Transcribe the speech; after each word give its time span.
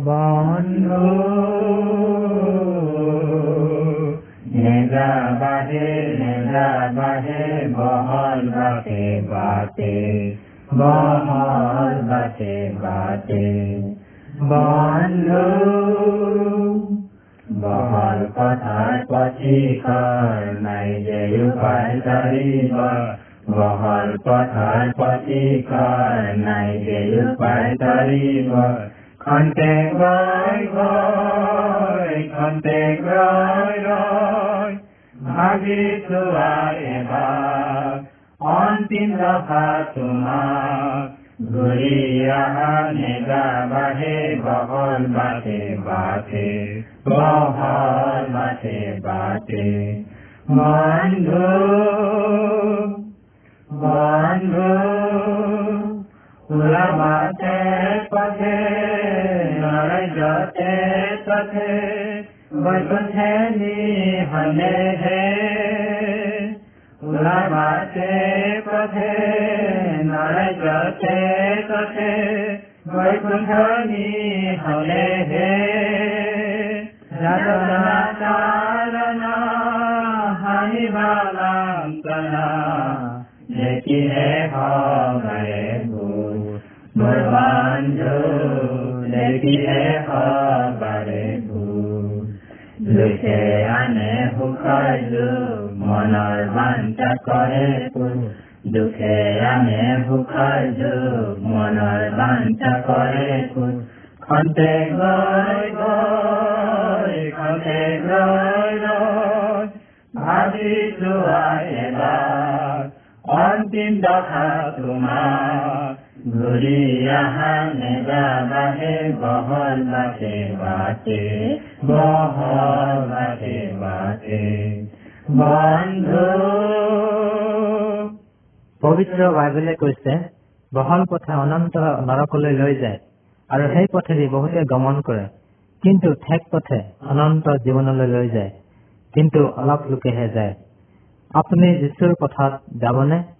বন্ধু 0.00 1.04
নেজা 4.54 5.10
বাহে 5.40 5.88
নেজা 6.20 6.68
বাহে 6.96 7.42
বহল 7.74 8.40
বাটে 8.50 9.04
বাটে 9.30 9.96
বহল 10.78 11.94
বাটে 12.08 12.56
বাটে 12.82 13.48
বন্ধু 14.50 15.44
বহল 17.60 18.20
কথাৰ 18.36 18.96
পথিকৰ 19.10 20.40
নাই 20.62 20.90
যে 21.06 21.20
উপায় 21.42 21.92
ধৰিব 22.06 22.76
বহল 23.50 24.08
পথাৰ 24.24 24.86
পথিকৰ 24.98 26.18
নাই 26.40 26.70
যে 26.84 26.98
উপায় 27.22 27.70
ধৰিব 27.80 28.50
খন্তে 29.20 29.72
গৈ 29.94 30.60
গৈ 30.68 32.12
খন্তে 32.30 32.78
ৰৈ 33.00 33.74
ৰৈ 33.86 34.70
ভাবি 35.14 35.80
চোৱা 36.06 36.52
এবাৰ 36.92 37.98
অন্তিম 38.40 39.10
দফা 39.18 39.66
তোমাক 39.94 41.04
ঘূৰি 41.48 42.00
অহা 42.34 42.72
নেগা 42.92 43.44
বাহে 43.70 44.16
বহল 44.42 45.02
বাটে 45.12 45.60
বাটে 45.84 46.48
বহল 47.06 48.24
বাটে 48.32 48.78
বাটে 49.00 49.68
বন্ধু 56.50 56.58
বন্ধু 56.58 56.66
ওলাবাতে 56.66 57.56
পথে 58.10 58.56
নৰজতে 59.60 60.72
পথে 61.26 61.70
বৈকুণ্ঠে 62.56 63.30
নিহনে 63.58 64.74
হে 65.02 65.22
ওলাবাতে 67.02 68.10
পথে 68.66 69.12
নৰজতে 70.04 71.16
পথে 71.68 72.12
বৈকুণ্ঠ 72.88 73.50
নিহনে 73.86 75.06
হে 75.28 75.50
যাতনা 77.22 77.89
লোকে 92.90 93.38
আনে 93.70 94.12
সুখৰ 94.36 94.86
যুগ 95.10 95.64
মনৰ 95.80 96.38
বাঞ্ছা 96.48 97.10
কৰে 97.24 97.66
দুখে 98.66 99.16
আনে 99.46 99.82
সুখৰ 100.06 100.62
যুগ 100.78 101.42
মনৰ 101.44 102.02
বাঞ্ছা 102.16 102.72
কৰে 102.88 103.38
পূৰ 103.54 103.72
খন্তে 104.20 104.70
গৈ 104.92 105.70
গৈ, 105.74 107.16
খন্তে 107.30 107.78
ৰৈ 108.04 108.72
ৰৈ 108.78 109.66
ভাবি 110.14 110.74
চোৱা 111.00 111.44
এবাৰ। 111.78 112.80
অন্তিম 113.24 113.92
দশা 114.00 114.46
তোমাৰ 114.76 115.99
বন্ধু 116.20 116.40
পবিত্ৰ 128.80 129.30
বাইবেলে 129.34 129.74
কৈছে 129.74 130.18
বহল 130.74 131.04
পথে 131.10 131.32
অনন্ত 131.32 131.76
নৰকলৈ 131.78 132.52
লৈ 132.52 132.74
যায় 132.76 132.98
আৰু 133.50 133.68
সেই 133.72 133.86
পথেদি 133.92 134.28
বহুতে 134.28 134.64
গমন 134.64 135.00
কৰে 135.00 135.24
কিন্তু 135.82 136.14
ঠেক 136.14 136.42
পথে 136.52 136.82
অনন্ত 137.10 137.48
জীৱনলৈ 137.48 138.06
লৈ 138.06 138.28
যায় 138.28 138.50
কিন্তু 139.14 139.46
অলপ 139.46 139.80
লোকেহে 139.90 140.28
যায়। 140.28 140.54
আপুনি 141.34 141.74
যীশুৰ 141.74 142.14
পথত 142.20 142.60
যাবনে? 142.76 143.39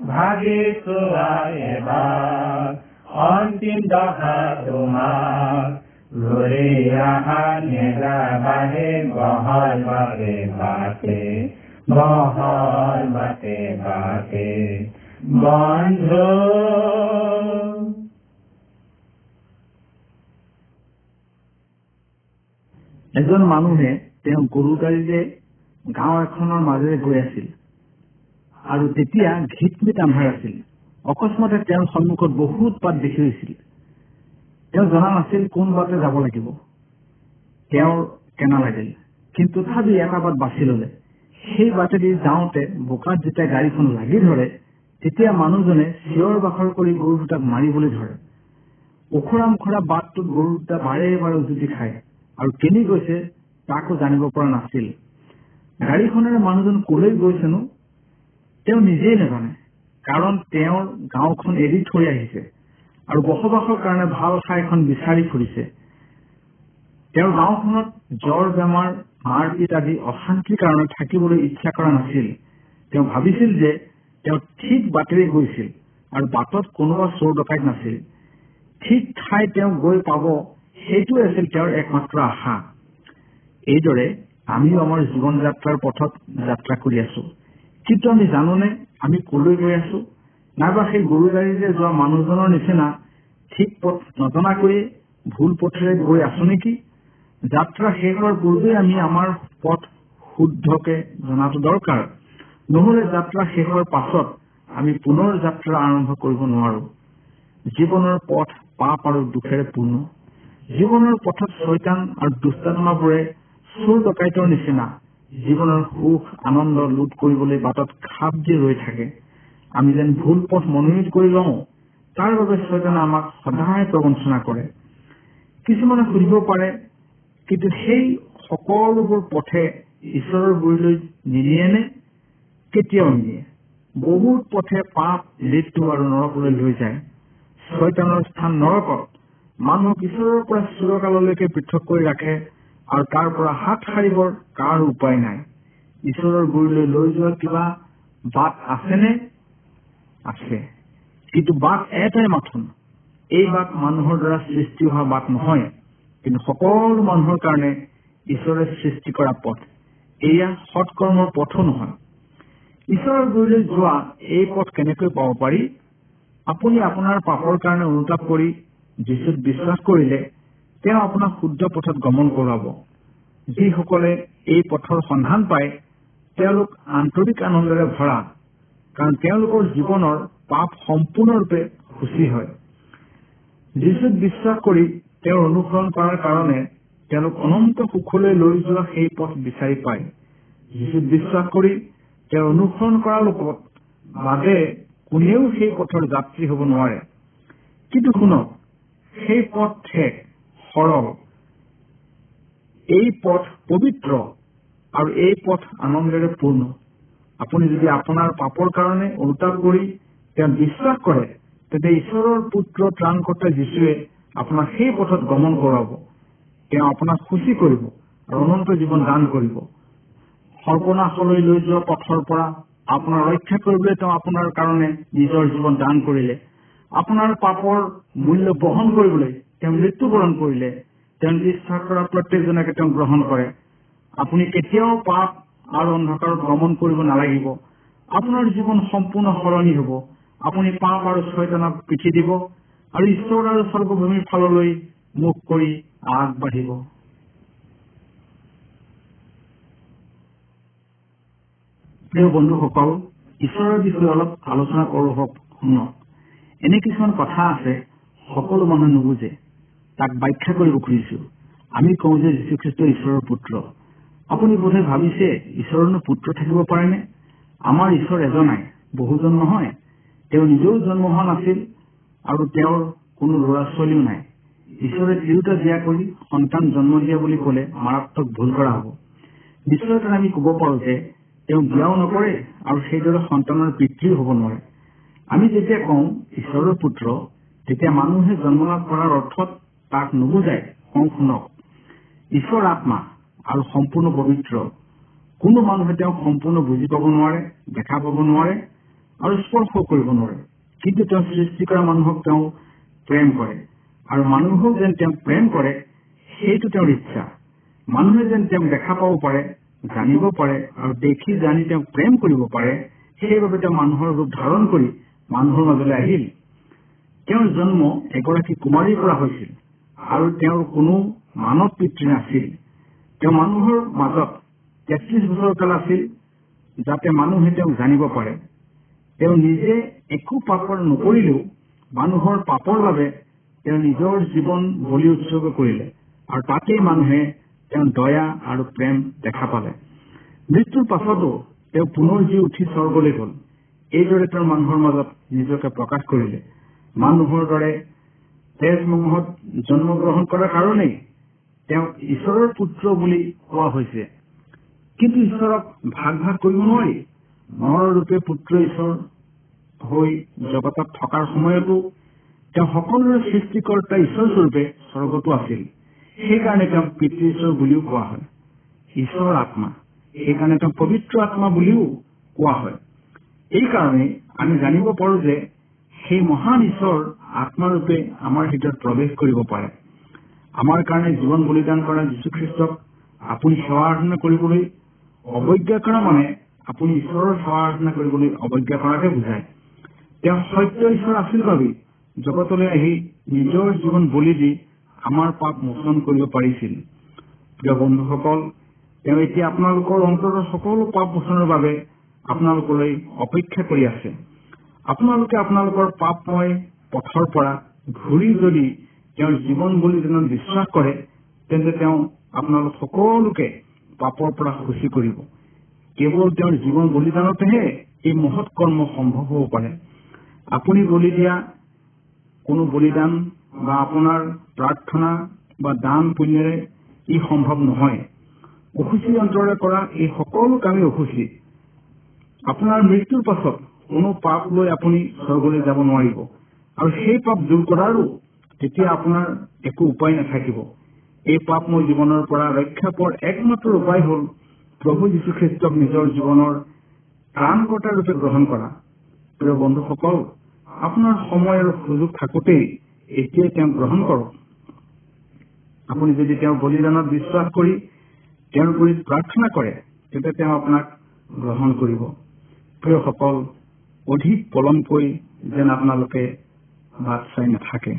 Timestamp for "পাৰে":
126.40-126.68, 309.24-309.40, 310.38-310.56, 312.52-312.72, 328.14-328.32, 379.50-379.68, 419.50-419.70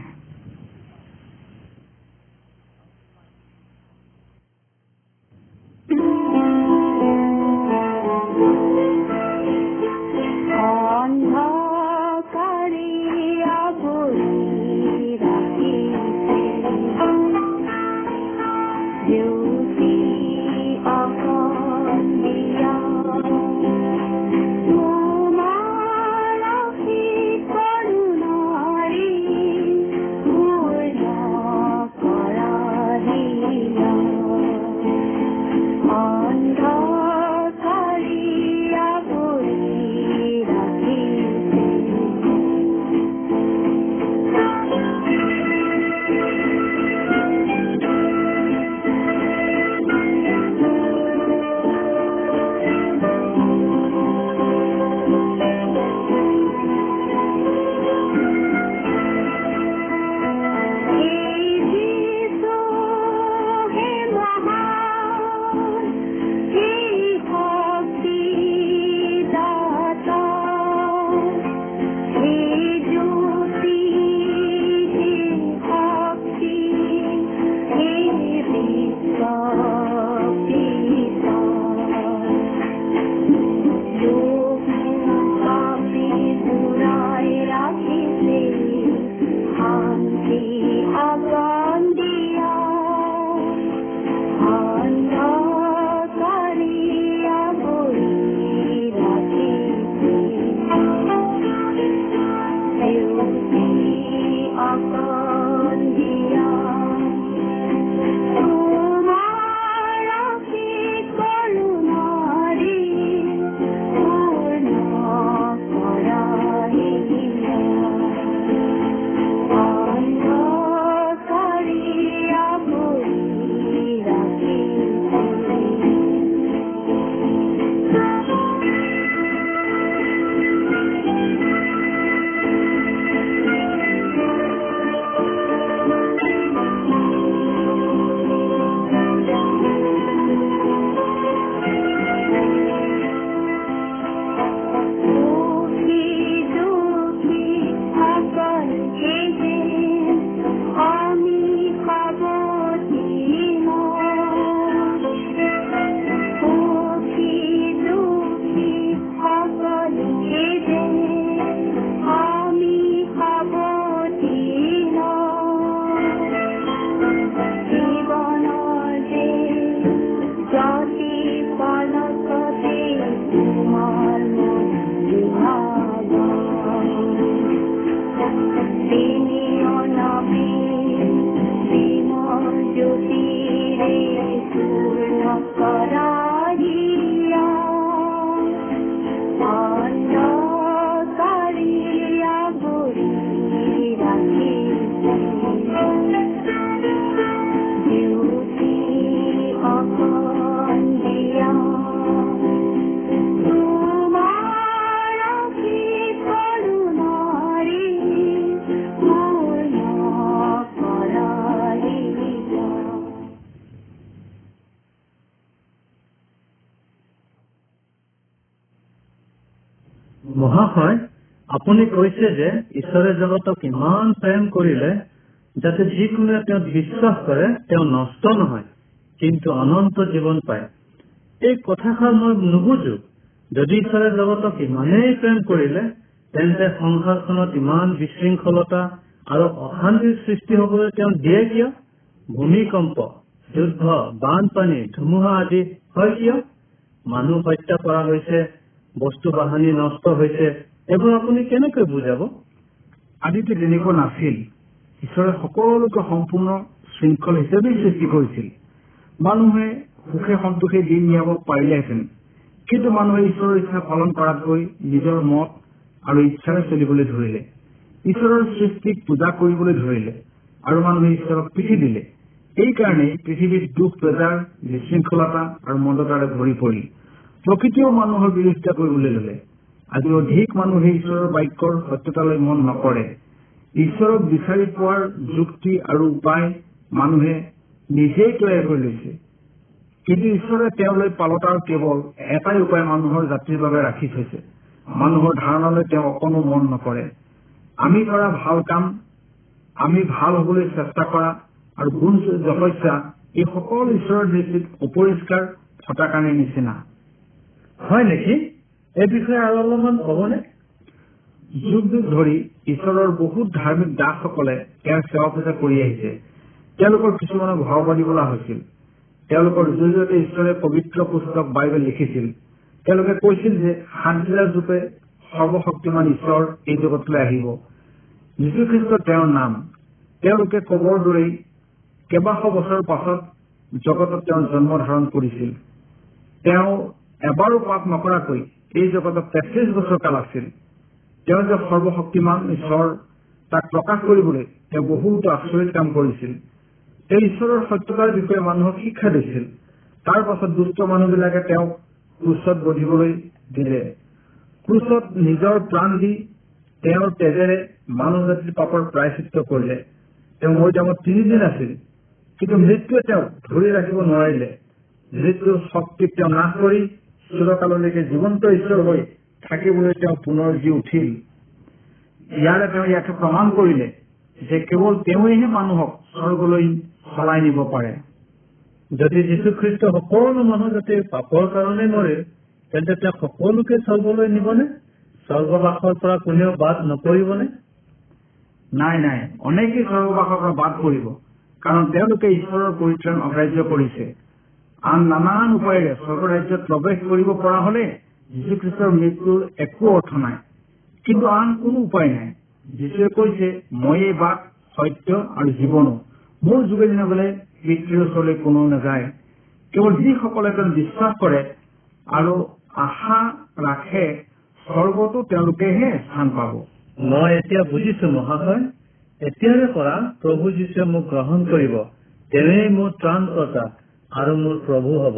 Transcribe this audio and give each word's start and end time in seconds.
আপুনি 221.75 221.95
কৈছে 221.95 222.27
যে 222.35 222.49
ঈশ্বৰে 222.75 223.13
জগতক 223.13 223.63
ইমান 223.63 224.11
প্ৰেম 224.13 224.43
কৰিলে 224.49 224.89
যাতে 225.55 225.85
যিকোনোৱে 225.85 226.43
তেওঁত 226.47 226.65
বিশ্বাস 226.73 227.15
কৰে 227.25 227.47
তেওঁ 227.69 227.85
নষ্ট 227.85 228.27
নহয় 228.27 228.61
কিন্তু 229.19 229.51
অনন্ত 229.51 229.97
জীৱন 229.99 230.39
পায়। 230.47 230.61
এই 231.41 231.55
কথাষাৰ 231.65 232.13
মই 232.13 232.33
নুবুজো। 232.51 232.93
যদি 233.51 233.75
ঈশ্বৰে 233.79 234.11
জগতক 234.11 234.61
ইমানেই 234.61 235.15
প্ৰেম 235.15 235.41
কৰিলে 235.41 235.81
তেন্তে 236.33 236.69
সংসাৰখনত 236.79 237.55
ইমান 237.55 237.91
বিশৃংখলতা 237.93 238.81
আৰু 239.27 239.49
অশান্তিৰ 239.65 240.15
সৃষ্টি 240.25 240.55
হবলৈ 240.55 240.89
তেওঁ 240.91 241.11
দিয়ে 241.11 241.41
কিয়? 241.45 241.67
ভূমিকম্প 242.35 243.09
যুদ্ধ 243.55 243.83
বানপানী 244.13 244.79
ধুমুহা 244.95 245.35
আদি 245.37 245.61
হয় 245.95 246.15
কিয়? 246.15 246.41
মানুহ 247.05 247.37
হত্যা 247.47 247.75
কৰা 247.83 248.01
হৈছে 248.03 248.39
বস্তু 248.99 249.31
বাহানি 249.31 249.71
নষ্ট 249.71 250.07
হৈছে 250.07 250.74
এইবোৰ 250.87 251.13
আপুনি 251.13 251.43
কেনেকৈ 251.45 251.83
বুজাব? 251.83 252.19
আদিতে 253.21 253.55
তেনেকুৱা 253.55 253.93
নাছিল। 253.93 254.35
ঈশ্বৰে 255.03 255.31
সকলোকে 255.41 256.01
সম্পূৰ্ণ 256.09 256.63
শৃংখল 256.99 257.35
হিচাপেই 257.35 257.73
সৃষ্টি 257.83 258.05
কৰিছিল। 258.05 258.49
মানুহে 259.19 259.67
সুখে 260.11 260.35
সন্তোষে 260.41 260.81
দিন 260.81 261.03
নিয়াব 261.03 261.29
পাৰিলেহেঁতেন। 261.47 262.07
কিন্তু 262.67 262.91
মানুহে 262.91 263.23
ঈশ্বৰৰ 263.25 263.57
ইচ্ছা 263.57 263.79
পালন 263.79 264.11
কৰাতকৈ 264.11 264.65
নিজৰ 264.83 265.21
মত 265.21 265.49
আৰু 266.03 266.19
ইচ্ছাৰে 266.21 266.61
চলিবলৈ 266.69 267.05
ধৰিলে। 267.05 267.41
ঈশ্বৰৰ 268.05 268.45
সৃষ্টিক 268.45 269.01
পূজা 269.07 269.31
কৰিবলৈ 269.31 269.73
ধৰিলে 269.73 270.13
আৰু 270.63 270.81
মানুহে 270.81 271.13
ঈশ্বৰক 271.13 271.45
পিঠি 271.55 271.75
দিলে। 271.75 272.01
এইকাৰণেই 272.57 273.17
পৃথিৱীত 273.25 273.63
দুখ 273.77 273.91
বেজাৰ 274.03 274.35
বিশৃংখলতা 274.69 275.43
আৰু 275.67 275.77
মন্দতাৰে 275.77 276.27
ভৰি 276.27 276.53
পৰিল। 276.53 276.85
প্ৰকৃতিয়েও 277.45 277.91
মানুহৰ 277.91 278.31
বিৰোধিতা 278.31 278.71
কৰিবলৈ 278.71 279.09
ললে। 279.09 279.54
আজি 279.89 280.13
অধিক 280.13 280.55
মানুহে 280.55 280.91
ঈশ্বৰৰ 280.91 281.27
বাক্যৰ 281.27 281.81
সত্যতালৈ 281.89 282.37
মন 282.37 282.57
নকৰে। 282.57 283.15
ঈশ্বৰক 283.75 284.21
বিচাৰি 284.21 284.65
পোৱাৰ 284.65 285.01
যুক্তি 285.35 285.81
আৰু 285.81 286.07
উপায় 286.07 286.53
মানুহে 286.91 287.43
নিজেই 287.89 288.33
তৈয়াৰ 288.33 288.67
কৰি 288.67 288.79
লৈছে। 288.79 289.17
কিন্তু 290.05 290.27
ঈশ্বৰে 290.27 290.69
তেওঁলৈ 290.69 291.09
পালতাৰ 291.17 291.59
কেৱল 291.67 292.01
এটাই 292.17 292.61
উপায় 292.61 292.83
মানুহৰ 292.83 293.27
জাতিৰ 293.27 293.57
বাবে 293.57 293.81
ৰাখি 293.81 294.07
থৈছে। 294.07 294.37
মানুহৰ 294.87 295.33
ধাৰণালৈ 295.35 295.83
তেওঁ 295.83 296.03
অকণো 296.03 296.41
মন 296.41 296.73
নকৰে। 296.73 297.09
আমি 297.77 298.05
কৰা 298.05 298.29
ভাল 298.43 298.61
কাম 298.61 298.99
আমি 299.75 300.03
ভাল 300.03 300.35
হবলৈ 300.35 300.63
চেষ্টা 300.63 301.03
কৰা 301.03 301.39
আৰু 301.77 301.89
গুণ 301.91 302.17
যশস্যা 302.19 303.13
এই 303.33 303.43
সকলো 303.43 303.91
ঈশ্বৰৰ 303.91 304.25
দৃষ্টিত 304.25 304.83
অপৰিষ্কাৰ 304.83 305.47
ফটাকানিৰ 305.87 306.33
নিচিনা। 306.33 306.83
হয় 307.89 308.03
নেকি? 308.03 308.54
এই 308.95 309.07
বিষয়ে 309.07 309.39
আৰু 309.39 309.57
অলপমান 309.57 309.97
ক'বনে? 309.97 310.37
যুগ 311.71 311.91
যুগ 311.91 312.05
ধৰি 312.05 312.49
ঈশ্বৰৰ 312.67 313.07
বহুত 313.07 313.47
ধাৰ্মিক 313.53 313.95
দাসসকলে 313.95 314.65
তেওঁৰ 314.83 315.01
সেৱা 315.01 315.27
পূজা 315.27 315.51
কৰি 315.51 315.81
আহিছে। 315.81 316.21
তেওঁলোকৰ 316.77 317.11
কিছুমানক 317.11 317.59
ভাওবাদী 317.59 318.03
বোলা 318.03 318.25
হৈছিল। 318.25 318.59
তেওঁলোকৰ 319.29 319.65
জৰিয়তে 319.65 320.15
ঈশ্বৰে 320.19 320.53
পবিত্ৰ 320.61 321.03
পুস্তক 321.03 321.45
বাইবেল 321.45 321.81
লিখিছিল। 321.81 322.31
তেওঁলোকে 322.85 323.13
কৈছিল 323.13 323.61
যে 323.61 323.83
শান্তিৰাজ 324.03 324.55
ৰূপে 324.55 324.79
সৰ্বশক্তিমান 325.31 326.07
ঈশ্বৰ 326.07 326.45
এই 326.65 326.77
জগতলৈ 326.77 327.19
আহিব। 327.19 327.57
যীশুখ্ৰীষ্ট 328.39 329.03
তেওঁৰ 329.05 329.27
নাম। 329.27 329.69
তেওঁলোকে 330.21 330.59
কবৰ 330.59 330.99
দৰেই 330.99 331.37
কেইবাশ 332.09 332.45
বছৰ 332.45 332.81
পাছত 332.87 333.19
জগতত 333.85 334.19
তেওঁৰ 334.19 334.43
জন্ম 334.43 334.77
ধাৰণ 334.77 335.05
কৰিছিল। 335.05 335.53
তেওঁ 336.43 336.91
এবাৰো 337.21 337.59
পাপ 337.59 337.87
নকৰাকৈ 337.87 338.41
এই 338.75 338.87
জগতত 338.91 339.25
তেত্ৰিশ 339.33 339.69
বছৰ 339.75 339.97
কাল 339.97 340.15
আছিল। 340.15 340.45
তেওঁ 341.27 341.43
যে 341.43 341.57
সৰ্বশক্তিমান 341.69 342.39
ঈশ্বৰ 342.51 342.85
তাক 343.51 343.63
প্ৰকাশ 343.71 343.99
কৰিবলৈ 344.07 344.43
তেওঁ 344.71 344.85
বহুতো 344.87 345.29
আচৰিত 345.29 345.69
কাম 345.73 345.87
কৰিছিল। 345.93 346.31
তেওঁ 347.09 347.21
ঈশ্বৰৰ 347.21 347.61
সত্যতাৰ 347.69 348.11
বিষয়ে 348.11 348.39
মানুহক 348.39 348.75
শিক্ষা 348.83 349.09
দিছিল। 349.09 349.43
তাৰ 350.05 350.23
পাছত 350.23 350.49
দুষ্ট 350.49 350.81
মানুহবিলাকে 350.81 351.41
তেওঁক 351.47 351.71
ক্ৰুচত 352.21 352.57
বধিবলৈ 352.65 353.13
দিলে। 353.55 353.81
ক্ৰুচত 354.67 355.03
নিজৰ 355.17 355.59
প্ৰাণ 355.59 355.97
দি 355.99 356.11
তেওঁৰ 356.83 357.11
তেজেৰে 357.11 357.57
মানুহ 357.89 358.27
জাতিৰ 358.27 358.53
পাপৰ 358.53 358.81
প্ৰায়চিত্ৰ 358.81 359.43
কৰিলে। 359.49 359.77
তেওঁ 360.41 360.53
মৈদামত 360.53 360.97
তিনিদিন 361.05 361.41
আছিল। 361.41 361.75
কিন্তু 362.39 362.55
মৃত্যুৱে 362.57 363.01
তেওঁক 363.07 363.25
ধৰি 363.49 363.71
ৰাখিব 363.71 364.01
নোৱাৰিলে। 364.01 364.57
মৃত্যুৰ 365.11 365.57
শক্তিক 365.73 366.09
তেওঁ 366.15 366.29
নাশ 366.29 366.51
কৰি 366.61 366.87
চিৰকাললৈকে 367.29 368.01
জীৱন্ত 368.03 368.43
ঈশ্বৰ 368.57 368.79
হৈ 368.87 368.99
থাকিবলৈ 369.43 369.93
তেওঁ 370.01 370.15
পুনৰ 370.25 370.57
জি 370.61 370.69
উঠিল। 370.71 371.07
ইয়াৰে 372.39 372.67
তেওঁ 372.73 372.85
ইয়াকে 372.85 373.13
প্ৰমাণ 373.21 373.45
কৰিলে 373.57 373.87
যে 374.37 374.57
কেৱল 374.69 374.93
তেওঁৱেহে 375.05 375.47
মানুহক 375.47 375.91
স্বৰ্গলৈ 376.13 376.65
চলাই 377.15 377.41
নিব 377.41 377.59
পাৰে। 377.73 377.91
যদি 378.91 379.19
যীশুখ্ৰীষ্ট 379.23 379.81
সকলো 379.95 380.43
মানুহ 380.43 380.67
জাতিৰ 380.69 381.03
পাপৰ 381.11 381.43
কাৰণে 381.53 381.85
মৰে 381.87 382.15
তেন্তে 382.73 382.95
তেওঁ 382.95 383.15
সকলোকে 383.21 383.75
স্বৰ্গলৈ 383.77 384.27
নিবনে? 384.27 384.65
স্বৰ্গবাসৰ 385.29 385.93
পৰা 386.01 386.15
কোনেও 386.17 386.51
বাদ 386.57 386.77
নকৰিবনে 386.85 387.45
নাই 388.71 388.97
নাই 388.97 389.19
অনেকেই 389.39 389.83
স্বৰ্গবাসৰ 389.83 390.37
পৰা 390.41 390.53
বাদ 390.61 390.73
পৰিব 390.81 391.05
কাৰণ 391.61 391.83
তেওঁলোকে 391.91 392.27
ঈশ্বৰৰ 392.31 392.71
পৰিত্ৰাণ 392.81 393.17
অগ্ৰাহ্য 393.21 393.63
কৰিছে। 393.71 394.05
আন 394.85 395.03
নানান 395.07 395.53
উপায়েৰে 395.53 395.95
স্বৰ্গ 395.95 396.23
ৰাজ্যত 396.25 396.61
প্ৰৱেশ 396.67 396.97
কৰিব 397.09 397.29
পৰা 397.33 397.59
হলে 397.59 397.83
যীশুখ্ৰীষ্টৰ 398.29 398.91
মৃত্যুৰ 398.91 399.39
একো 399.57 399.89
অৰ্থ 399.89 400.15
নাই। 400.15 400.35
কিন্তু 401.05 401.25
আন 401.27 401.55
কোনো 401.55 401.79
উপায় 401.79 402.09
নাই। 402.09 402.33
যীশুৱে 402.65 403.07
কৈছে 403.09 403.61
ময়েই 403.73 404.13
বাট 404.13 404.37
সত্য 404.75 405.13
আৰু 405.37 405.49
জীৱনো। 405.49 405.93
মোৰ 406.43 406.63
যোগেদি 406.63 406.95
নগলে 406.95 407.25
পিতৃৰ 407.61 408.01
ওচৰলৈ 408.01 408.33
কোনো 408.33 408.67
নাযায়। 408.67 409.11
কেৱল 409.73 409.93
যিসকলে 409.95 410.51
তেওঁ 410.51 410.69
বিশ্বাস 410.69 411.13
কৰে 411.21 411.41
আৰু 412.07 412.45
আশা 412.75 413.19
ৰাখে 413.59 414.05
স্বৰ্গতো 414.67 415.23
তেওঁলোকেহে 415.23 415.91
স্থান 415.99 416.29
পাব। 416.29 416.53
মই 416.99 417.37
এতিয়া 417.37 417.63
বুজিছো 417.63 418.11
মহাশয়। 418.11 418.63
এতিয়াৰে 419.21 419.67
পৰা 419.73 419.95
প্ৰভু 420.21 420.51
যীশুৱে 420.51 420.83
মোক 420.83 421.03
গ্ৰহণ 421.09 421.45
কৰিব। 421.45 421.73
তেওঁৱেই 422.31 422.69
মোৰ 422.69 422.91
ত্ৰাণকৰ্তা 422.91 423.65
আৰু 424.15 424.35
মোৰ 424.35 424.59
প্ৰভু 424.65 424.91
হ'ব। 424.99 425.15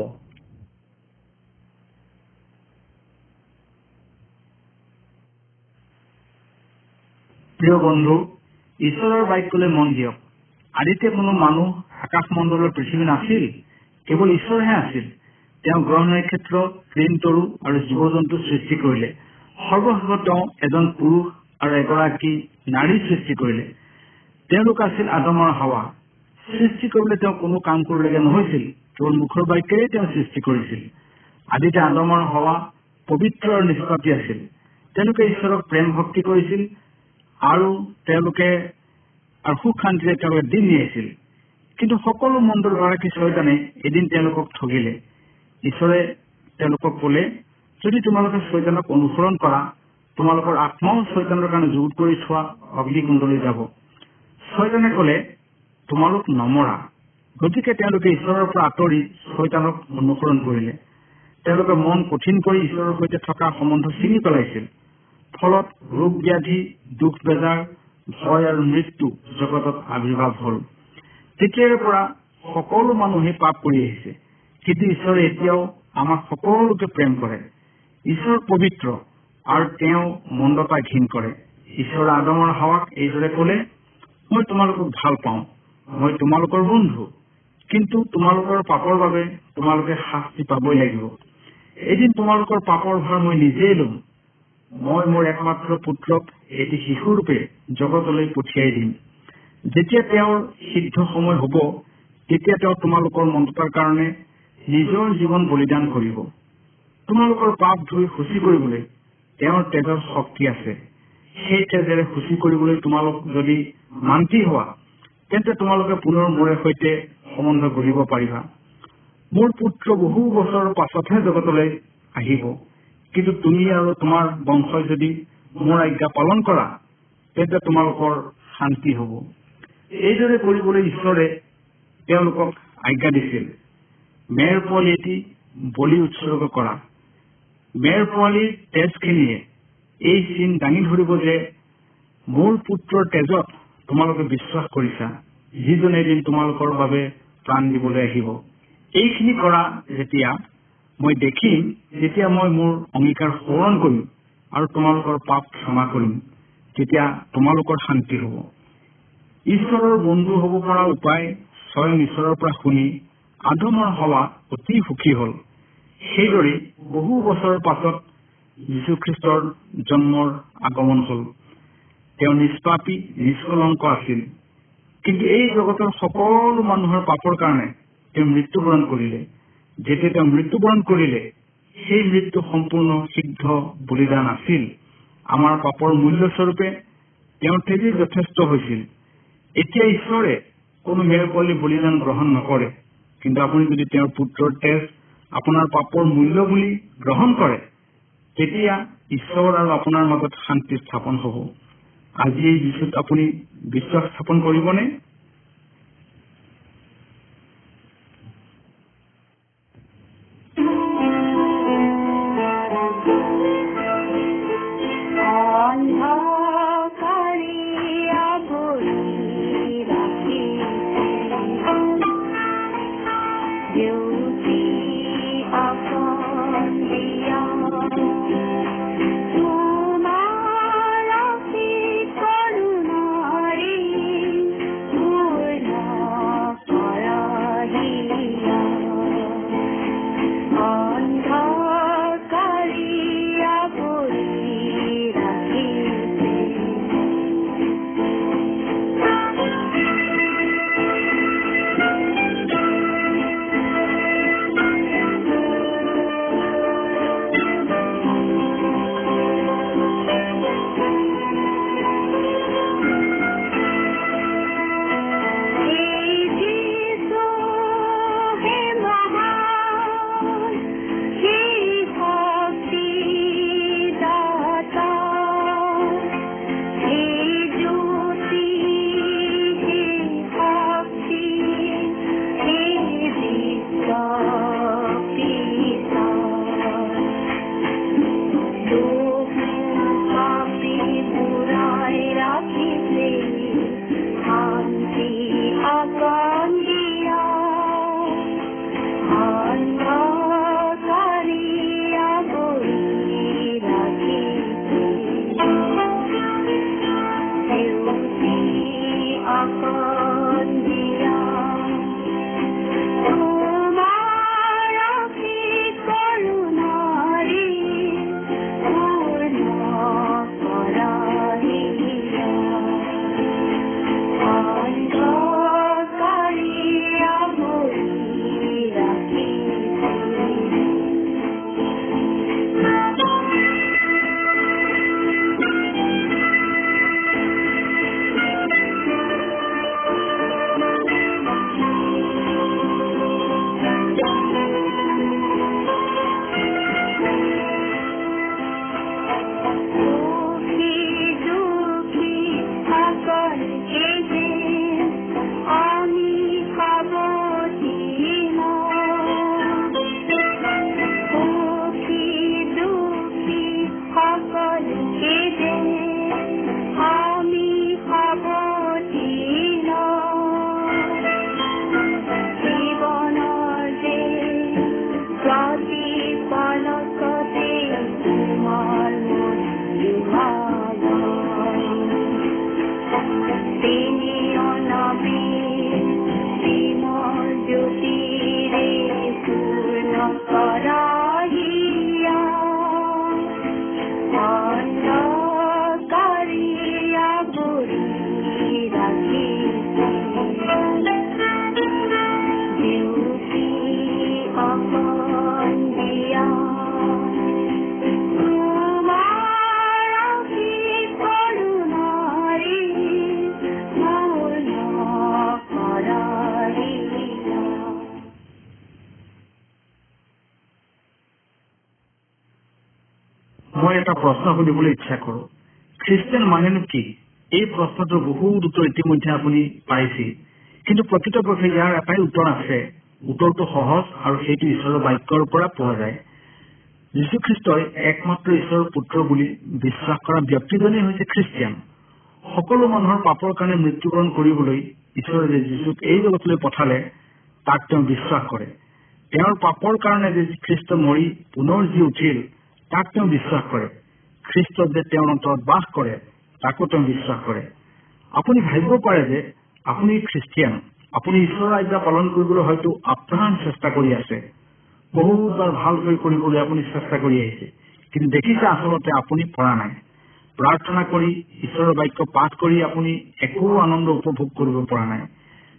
প্ৰিয় 7.60 7.78
বন্ধু 7.78 8.38
ঈশ্বৰৰ 8.80 9.26
বাক্যলৈ 9.26 9.68
মন 9.68 9.94
দিয়ক। 9.94 10.14
আদিতে 10.74 11.10
কোনো 11.10 11.32
মানুহ 11.32 11.84
আকাশমণ্ডলৰ 12.04 12.72
পৃথিৱী 12.72 13.06
নাছিল 13.06 13.44
কেৱল 14.08 14.30
ঈশ্বৰহে 14.32 14.74
আছিল। 14.74 15.06
তেওঁ 15.64 15.84
গ্ৰহ 15.84 16.04
নক্ষত্ৰ 16.04 16.56
তৰু 17.24 17.58
আৰু 17.66 17.80
জীৱ 17.80 18.02
জন্তু 18.10 18.38
সৃষ্টি 18.38 18.76
কৰিলে। 18.76 19.14
সৰ্বশেষত 19.58 20.20
তেওঁ 20.24 20.44
এজন 20.64 20.92
পুৰুষ 20.92 21.26
আৰু 21.60 21.74
এগৰাকী 21.76 22.48
নাৰী 22.68 23.00
সৃষ্টি 23.00 23.34
কৰিলে। 23.34 23.74
তেওঁলোক 24.50 24.82
আছিল 24.82 25.08
আদম 25.10 25.42
আৰু 25.42 25.54
হাৱা। 25.54 25.82
সৃষ্টি 26.48 26.90
কৰিবলৈ 26.90 27.18
তেওঁ 27.18 27.34
কোনো 27.34 27.60
কাম 27.60 27.84
কৰিবলগীয়া 27.84 28.22
নহৈছিল। 28.22 28.87
কেৱল 28.98 29.18
মুখৰ 29.18 29.44
বাক্যৰে 29.44 29.88
তেওঁ 29.88 30.06
সৃষ্টি 30.14 30.42
কৰিছিল। 30.42 30.82
আদিতে 31.48 31.80
আদম 31.80 32.12
আৰু 32.14 32.26
হাৱা 32.26 32.72
পবিত্ৰ 33.08 33.54
আৰু 33.54 33.64
নিষ্পাপী 33.68 34.12
আছিল। 34.14 34.40
তেওঁলোকে 34.96 35.24
ঈশ্বৰক 35.24 35.62
প্ৰেম 35.70 35.92
ভক্তি 35.92 36.22
কৰিছিল 36.22 36.68
আৰু 37.42 37.86
তেওঁলোকে 38.06 38.48
আৰু 39.44 39.56
সুখ 39.64 39.76
শান্তিৰে 39.82 40.16
তেওঁলোকে 40.16 40.48
দিন 40.48 40.66
নিয়াইছিল। 40.66 41.08
কিন্তু 41.78 41.98
সকলো 41.98 42.40
মণ্ডল 42.40 42.76
গৰাকী 42.76 43.10
ছয়তানে 43.10 43.68
এদিন 43.84 44.08
তেওঁলোকক 44.08 44.48
ঠগিলে। 44.56 45.00
ঈশ্বৰে 45.64 46.16
তেওঁলোকক 46.58 47.00
কলে 47.02 47.24
যদি 47.86 48.02
তোমালোকে 48.02 48.40
ছয়তানক 48.52 48.92
অনুসৰণ 48.92 49.38
কৰা 49.38 49.72
তোমালোকৰ 50.18 50.58
আত্মাও 50.58 51.06
ছয়তানৰ 51.14 51.48
কাৰণে 51.48 51.68
যুগুত 51.68 51.94
কৰি 51.98 52.16
থোৱা 52.16 52.56
অগ্নিকুণ্ডলৈ 52.72 53.38
যাব। 53.38 53.68
ছয়তানে 54.42 54.90
কলে 54.90 55.36
তোমালোক 55.88 56.24
নমৰা। 56.30 56.78
গতিকে 57.43 57.73
তেওঁলোকে 57.73 58.10
ঈশ্বৰৰ 58.10 58.45
পৰা 58.45 58.63
আঁতৰি 58.63 59.02
ছয়তানক 59.04 59.84
অনুসৰণ 59.97 60.39
কৰিলে। 60.39 60.71
তেওঁলোকে 61.43 61.73
মন 61.73 62.04
কঠিন 62.12 62.41
কৰি 62.41 62.60
ঈশ্বৰৰ 62.60 62.93
সৈতে 63.00 63.17
থকা 63.17 63.52
সম্বন্ধ 63.60 63.88
ছিঙি 63.88 64.19
পেলাইছিল। 64.19 64.65
ফলত 65.41 65.93
ৰোগ 65.93 66.13
ব্যাধি 66.17 66.73
দুখ 67.00 67.13
বেজাৰ 67.26 67.65
ভয় 68.21 68.50
আৰু 68.50 68.62
মৃত্যু 68.62 69.12
জগতত 69.39 69.84
আৱিৰ্ভাৱ 69.89 70.32
হল। 70.32 70.60
তেতিয়াৰে 71.39 71.76
পৰা 71.76 72.15
সকলো 72.54 72.93
মানুহে 72.93 73.32
পাপ 73.32 73.56
কৰি 73.63 73.82
আহিছে। 73.82 74.13
কিন্তু 74.65 74.86
ঈশ্বৰে 74.86 75.26
এতিয়াও 75.26 75.73
আমাক 75.93 76.26
সকলোকে 76.30 76.86
প্ৰেম 76.86 77.15
কৰে। 77.15 77.39
ঈশ্বৰ 78.06 78.39
পবিত্ৰ 78.39 78.93
আৰু 79.45 79.65
তেওঁ 79.65 80.17
মন্দতা 80.32 80.76
ঘীন 80.80 81.06
কৰে। 81.06 81.34
ঈশ্বৰে 81.78 82.10
আদমৰ 82.10 82.52
হাৱাক 82.52 82.88
এইদৰে 82.91 83.30
কলে 83.30 83.65
মই 84.32 84.43
তোমালোকক 84.43 84.88
ভাল 84.88 85.15
পাওঁ। 85.15 85.45
মই 85.88 86.13
তোমালোকৰ 86.13 86.63
বন্ধু। 86.63 87.08
কিন্তু 87.70 87.98
তোমালোকৰ 88.14 88.60
পাপৰ 88.68 88.96
বাবে 88.98 89.22
তোমালোকে 89.56 89.96
শাস্তি 90.12 90.44
পাবই 90.44 90.76
লাগিব। 90.76 91.04
এদিন 91.78 92.12
তোমালোকৰ 92.12 92.60
পাপৰ 92.66 92.96
ভাৰ 93.00 93.20
মই 93.20 93.36
নিজেই 93.36 93.74
লম। 93.74 93.94
মই 94.72 95.04
মোৰ 95.06 95.24
একমাত্ৰ 95.28 95.78
পুত্ৰক 95.86 96.24
এটি 96.62 96.78
শিশুৰূপে 96.78 97.38
জগতলৈ 97.74 98.28
পঠিয়াই 98.36 98.72
দিম। 98.72 98.90
যেতিয়া 99.64 100.02
তেওঁৰ 100.02 100.38
সিদ্ধ 100.72 100.96
সময় 101.14 101.38
হ'ব 101.38 101.56
তেতিয়া 102.30 102.58
তেওঁ 102.58 102.76
তোমালোকৰ 102.82 103.26
মন্দতাৰ 103.26 103.70
কাৰণে 103.70 104.08
নিজৰ 104.62 105.06
জীৱন 105.20 105.42
বলিদান 105.48 105.84
কৰিব। 105.92 106.18
তোমালোকৰ 107.08 107.50
পাপ 107.56 107.78
ধুই 107.90 108.06
শুচি 108.16 108.40
কৰিবলৈ 108.40 108.82
তেওঁৰ 109.40 109.64
তেজৰ 109.72 110.00
শক্তি 110.14 110.48
আছে। 110.48 110.72
সেই 111.36 111.64
তেজেৰে 111.72 112.04
শুচি 112.14 112.36
কৰিবলৈ 112.44 112.76
তোমালোক 112.82 113.16
যদি 113.28 113.58
মান্তি 114.10 114.40
হোৱা 114.46 114.66
তেন্তে 115.32 115.54
তোমালোকে 115.54 115.96
পুনৰ 116.04 116.28
মোৰে 116.30 116.56
সৈতে 116.64 116.92
সম্বন্ধ 117.38 117.69
গঢ়িব 117.69 118.04
পাৰিবা। 118.04 118.43
মোৰ 119.34 119.52
পুত্ৰ 119.60 119.95
বহু 119.95 120.32
বছৰৰ 120.32 120.73
পাছতহে 120.73 121.21
জগতলৈ 121.21 121.80
আহিব। 122.15 122.58
কিন্তু 123.13 123.32
তুমি 123.32 123.71
আৰু 123.71 123.93
তোমাৰ 123.93 124.30
বংশই 124.45 124.84
যদি 124.84 125.26
মোৰ 125.62 125.82
আজ্ঞা 125.82 126.08
পালন 126.08 126.41
কৰা 126.41 126.80
তেন্তে 127.36 127.58
তোমালোকৰ 127.65 128.21
শান্তি 128.60 128.93
হ'ব। 128.93 129.12
এইদৰে 129.91 130.38
কৰিবলৈ 130.38 130.82
ঈশ্বৰে 130.82 131.41
তেওঁলোকক 132.08 132.54
আজ্ঞা 132.84 133.12
দিছিল। 133.12 133.45
মেৰ 134.30 134.60
পোৱালি 134.60 134.91
এটি 134.91 135.23
বলি 135.78 136.02
উৎসৰ্গ 136.02 136.47
কৰা। 136.47 136.80
মেৰ 137.76 138.06
পোৱালিৰ 138.06 138.58
তেজখিনিয়ে 138.73 139.45
এই 140.02 140.23
চিন 140.23 140.58
দাঙি 140.58 140.82
ধৰিব 140.82 141.17
যে 141.17 141.52
মোৰ 142.28 142.58
পুত্ৰৰ 142.58 143.06
তেজত 143.06 143.45
তোমালোকে 143.88 144.23
বিশ্বাস 144.23 144.65
কৰিছা। 144.71 145.21
যিজনে 145.54 146.02
এদিন 146.02 146.23
তোমালোকৰ 146.23 146.71
বাবে 146.71 147.12
প্ৰাণ 147.48 147.72
দিবলৈ 147.72 148.02
আহিব। 148.02 148.28
এইখিনি 148.94 149.34
কৰা 149.34 149.62
যেতিয়া 149.98 150.30
মই 151.00 151.14
দেখিম 151.16 151.60
তেতিয়া 152.02 152.28
মই 152.30 152.50
মোৰ 152.50 152.72
অংগীকাৰ 152.94 153.32
সোঁৱৰণ 153.38 153.76
কৰিম 153.80 153.98
আৰু 154.52 154.66
তোমালোকৰ 154.68 155.18
পাপ 155.28 155.44
ক্ষমা 155.56 155.86
কৰিম 155.94 156.14
তেতিয়া 156.76 157.04
তোমালোকৰ 157.34 157.78
শান্তি 157.88 158.18
হ'ব। 158.18 158.36
ঈশ্বৰৰ 159.46 159.98
বন্ধু 159.98 160.34
হ'ব 160.42 160.54
পৰা 160.62 160.84
উপায় 160.86 161.26
স্বয়ং 161.72 161.96
ঈশ্বৰৰ 162.02 162.36
পৰা 162.36 162.54
শুনি 162.62 162.86
আদমৰ 163.42 163.90
হৱা 164.00 164.22
অতি 164.52 164.76
সুখী 164.88 165.14
হ'ল। 165.14 165.32
সেইদৰে 166.02 166.54
বহু 166.92 167.14
বছৰৰ 167.22 167.60
পাছত 167.60 167.96
যীশুখ্ৰীষ্টৰ 168.58 169.42
জন্মৰ 169.90 170.30
আগমন 170.62 171.00
হ'ল। 171.02 171.24
তেওঁ 172.20 172.34
নিষ্পাপী 172.34 172.96
নিষ্কলংক 173.18 173.86
আছিল। 173.86 174.20
কিন্তু 175.08 175.26
এই 175.26 175.50
জগতৰ 175.50 175.91
সকলো 176.00 176.63
মানুহৰ 176.63 177.02
পাপৰ 177.02 177.36
কাৰণে 177.36 177.67
তেওঁ 178.15 178.28
মৃত্যুবৰণ 178.28 178.82
কৰিলে। 178.86 179.20
যেতিয়া 179.78 180.13
তেওঁ 180.13 180.26
মৃত্যুবৰণ 180.26 180.82
কৰিলে 180.82 181.22
সেই 181.76 182.04
মৃত্যু 182.04 182.41
সম্পূৰ্ণ 182.52 183.06
সিদ্ধ 183.15 183.43
বলিদান 183.89 184.28
আছিল। 184.28 184.63
আমাৰ 185.26 185.54
পাপৰ 185.58 185.93
মূল্যস্বৰূপে 185.93 186.67
তেওঁৰ 187.41 187.60
তেজেই 187.60 187.91
যথেষ্ট 187.91 188.38
হৈছিল। 188.41 188.82
এতিয়া 189.56 189.86
ঈশ্বৰে 189.86 190.41
কোনো 190.86 191.04
মেৰপলি 191.04 191.54
বলিদান 191.54 192.00
গ্ৰহণ 192.00 192.28
নকৰে। 192.28 192.67
কিন্তু 193.22 193.41
আপুনি 193.41 193.65
যদি 193.65 193.86
তেওঁৰ 193.86 194.10
পুত্ৰৰ 194.17 194.52
তেজ 194.62 194.82
আপোনাৰ 195.32 195.65
পাপৰ 195.67 196.04
মূল্য 196.04 196.46
বুলি 196.46 196.80
গ্ৰহণ 197.00 197.34
কৰে 197.34 197.58
তেতিয়া 198.38 198.74
ঈশ্বৰ 199.12 199.56
আৰু 199.56 199.70
আপোনাৰ 199.70 200.06
মাজত 200.06 200.34
শান্তি 200.48 200.78
স্থাপন 200.78 201.15
হ'ব। 201.17 201.36
আজি 202.18 202.42
এই 202.48 202.58
যিচুত 202.60 202.90
আপুনি 202.96 203.24
বিশ্বাস 203.72 204.04
স্থাপন 204.04 204.38
কৰিবনে? 204.42 204.84
মই 423.68 423.78
এটা 423.78 423.94
প্ৰশ্ন 423.94 424.34
সুধিবলৈ 424.36 424.72
ইচ্ছা 424.72 424.96
কৰো। 424.96 425.22
খ্ৰীষ্টিয়ান 425.80 426.24
মানেনো 426.24 426.60
কি? 426.60 426.82
এই 427.32 427.46
প্ৰশ্নটোৰ 427.46 428.00
বহুত 428.00 428.46
উত্তৰ 428.46 428.66
ইতিমধ্যে 428.66 429.12
আপুনি 429.12 429.40
পাইছে 429.68 430.06
কিন্তু 430.66 430.84
প্ৰকৃতপক্ষে 430.84 431.48
ইয়াৰ 431.48 431.72
এটাই 431.76 432.00
উত্তৰ 432.02 432.28
আছে। 432.28 432.58
উত্তৰটো 433.02 433.46
সহজ 433.54 433.84
আৰু 434.04 434.18
সেইটো 434.26 434.48
ঈশ্বৰৰ 434.48 434.80
বাক্যৰ 434.80 435.26
পৰা 435.32 435.48
পোৱা 435.48 435.74
যায়। 435.76 435.98
যীশুখ্ৰীষ্টই 436.94 437.64
একমাত্ৰ 437.76 438.32
ঈশ্বৰৰ 438.32 438.64
পুত্ৰ 438.74 439.04
বুলি 439.04 439.28
বিশ্বাস 439.66 439.98
কৰা 440.08 440.20
ব্যক্তিজনেই 440.22 440.82
হৈছে 440.82 441.04
খ্ৰীষ্টিয়ান। 441.04 441.54
সকলো 442.36 442.68
মানুহৰ 442.68 443.00
পাপৰ 443.04 443.34
কাৰণে 443.34 443.56
মৃত্যুবৰণ 443.56 444.10
কৰিবলৈ 444.10 444.60
ঈশ্বৰে 444.98 445.28
যে 445.28 445.40
যীশুক 445.50 445.78
এই 445.82 446.00
জগতলৈ 446.00 446.38
পঠালে 446.42 446.90
তাক 447.46 447.62
তেওঁ 447.70 447.84
বিশ্বাস 447.84 448.24
কৰে। 448.28 448.46
তেওঁৰ 449.12 449.34
পাপৰ 449.42 449.78
কাৰণে 449.78 450.12
যে 450.12 450.26
খ্ৰীষ্ট 450.42 450.74
মৰি 450.74 451.06
পুনৰ 451.34 451.68
যি 451.68 451.82
উঠিল 451.82 452.18
তাক 452.72 452.86
তেওঁ 452.94 453.08
বিশ্বাস 453.08 453.44
কৰে। 453.52 453.68
খ্ৰীষ্টত 454.24 454.68
যে 454.74 454.82
তেওঁৰ 454.92 455.10
অন্তৰত 455.10 455.40
বাস 455.46 455.64
কৰে 455.74 455.94
তাকো 456.42 456.66
তেওঁ 456.66 456.84
বিশ্বাস 456.84 457.20
কৰে। 457.26 457.42
আপুনি 458.12 458.42
ভাবিব 458.42 458.78
পাৰে 458.78 459.02
যে 459.04 459.34
আপুনি 459.66 460.02
খ্ৰীষ্টিয়ান। 460.02 460.60
আপুনি 460.92 461.24
ঈশ্বৰৰ 461.24 461.54
আজ্ঞা 461.54 461.80
পালন 461.80 462.10
কৰিবলৈ 462.10 462.44
হয়তো 462.44 462.70
আপ্ৰাণ 462.84 463.36
চেষ্টা 463.36 463.70
কৰি 463.70 463.94
আছে। 463.94 464.34
বহুতবাৰ 464.94 465.52
ভালকৈ 465.52 465.96
কৰিবলৈ 465.96 466.40
আপুনি 466.40 466.64
চেষ্টা 466.64 466.98
কৰি 466.98 467.22
আহিছে। 467.22 467.46
কিন্তু 467.94 468.10
দেখিছে 468.10 468.46
আচলতে 468.48 468.92
আপুনি 468.98 469.24
পৰা 469.24 469.56
নাই। 469.56 469.70
প্ৰাৰ্থনা 470.38 470.84
কৰি 470.84 471.24
ঈশ্বৰৰ 471.44 471.74
বাক্য 471.74 472.06
পাঠ 472.14 472.32
কৰি 472.36 472.64
আপুনি 472.64 472.92
একো 473.22 473.58
আনন্দ 473.58 473.90
উপভোগ 473.90 474.30
কৰিব 474.38 474.66
পৰা 474.66 474.86
নাই। 474.86 475.02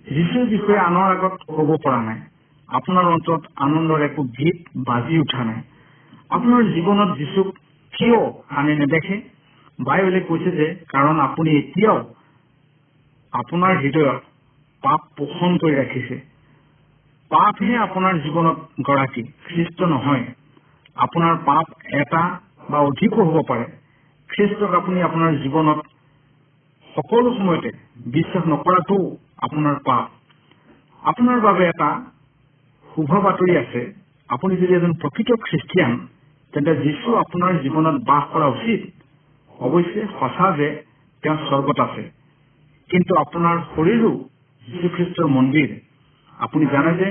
যীশুৰ 0.07 0.47
বিষয়ে 0.47 0.79
আনৰ 0.79 1.16
আগত 1.16 1.35
ক'ব 1.57 1.77
পৰা 1.85 2.03
নাই। 2.03 2.21
আপোনাৰ 2.68 3.05
অন্তৰত 3.05 3.42
আনন্দৰ 3.57 4.01
একো 4.01 4.23
গীত 4.23 4.57
বাজি 4.77 5.18
উঠা 5.18 5.44
নাই। 5.44 5.61
আপোনাৰ 6.30 6.62
জীৱনত 6.64 7.10
যীশুক 7.18 7.46
কিয় 7.92 8.20
আনে 8.50 8.74
নেদেখে? 8.74 9.16
বাইবেলে 9.80 10.20
কৈছে 10.20 10.50
যে 10.50 10.66
কাৰণ 10.88 11.20
আপুনি 11.20 11.50
এতিয়াও 11.56 11.98
আপোনাৰ 13.32 13.76
হৃদয়ত 13.76 14.18
পাপ 14.82 15.00
পোষণ 15.16 15.56
কৰি 15.58 15.74
ৰাখিছে। 15.74 16.16
পাপহে 17.30 17.76
আপোনাৰ 17.76 18.14
জীৱনত 18.18 18.58
গৰাকী 18.80 19.22
খ্ৰীষ্ট 19.46 19.78
নহয়। 19.82 20.24
আপোনাৰ 20.96 21.36
পাপ 21.36 21.66
এটা 21.94 22.22
বা 22.70 22.78
অধিকো 22.78 23.24
হ'ব 23.24 23.38
পাৰে। 23.48 23.66
খ্ৰীষ্টক 24.28 24.74
আপুনি 24.74 25.02
আপোনাৰ 25.02 25.30
জীৱনত 25.42 25.78
সকলো 26.96 27.28
সময়তে 27.34 27.70
বিশ্বাস 28.10 28.44
নকৰাটোও 28.46 29.16
আপোনাৰ 29.42 29.76
পাপ। 29.84 30.06
আপোনাৰ 31.02 31.40
বাবে 31.40 31.68
এটা 31.68 31.90
শুভ 32.86 33.10
বাতৰি 33.24 33.56
আছে। 33.56 33.82
আপুনি 34.28 34.56
যদি 34.56 34.74
এজন 34.74 34.92
প্ৰকৃত 34.92 35.30
খ্ৰীষ্টিয়ান 35.42 35.92
তেন্তে 36.52 36.76
যীশু 36.76 37.16
আপোনাৰ 37.16 37.52
জীৱনত 37.62 37.96
বাস 38.04 38.24
কৰা 38.32 38.46
উচিত। 38.46 38.80
অৱশ্যে 39.61 40.06
সঁচা 40.20 40.56
যে 40.56 40.82
তেওঁ 41.22 41.37
স্বৰ্গত 41.37 41.80
আছে। 41.80 42.11
কিন্তু 42.90 43.14
আপোনাৰ 43.20 43.56
শৰীৰো 43.76 44.12
যীশুখ্ৰীষ্টৰ 44.62 45.26
মন্দিৰ। 45.26 45.68
আপুনি 46.38 46.66
জানে 46.66 46.92
যে 46.94 47.08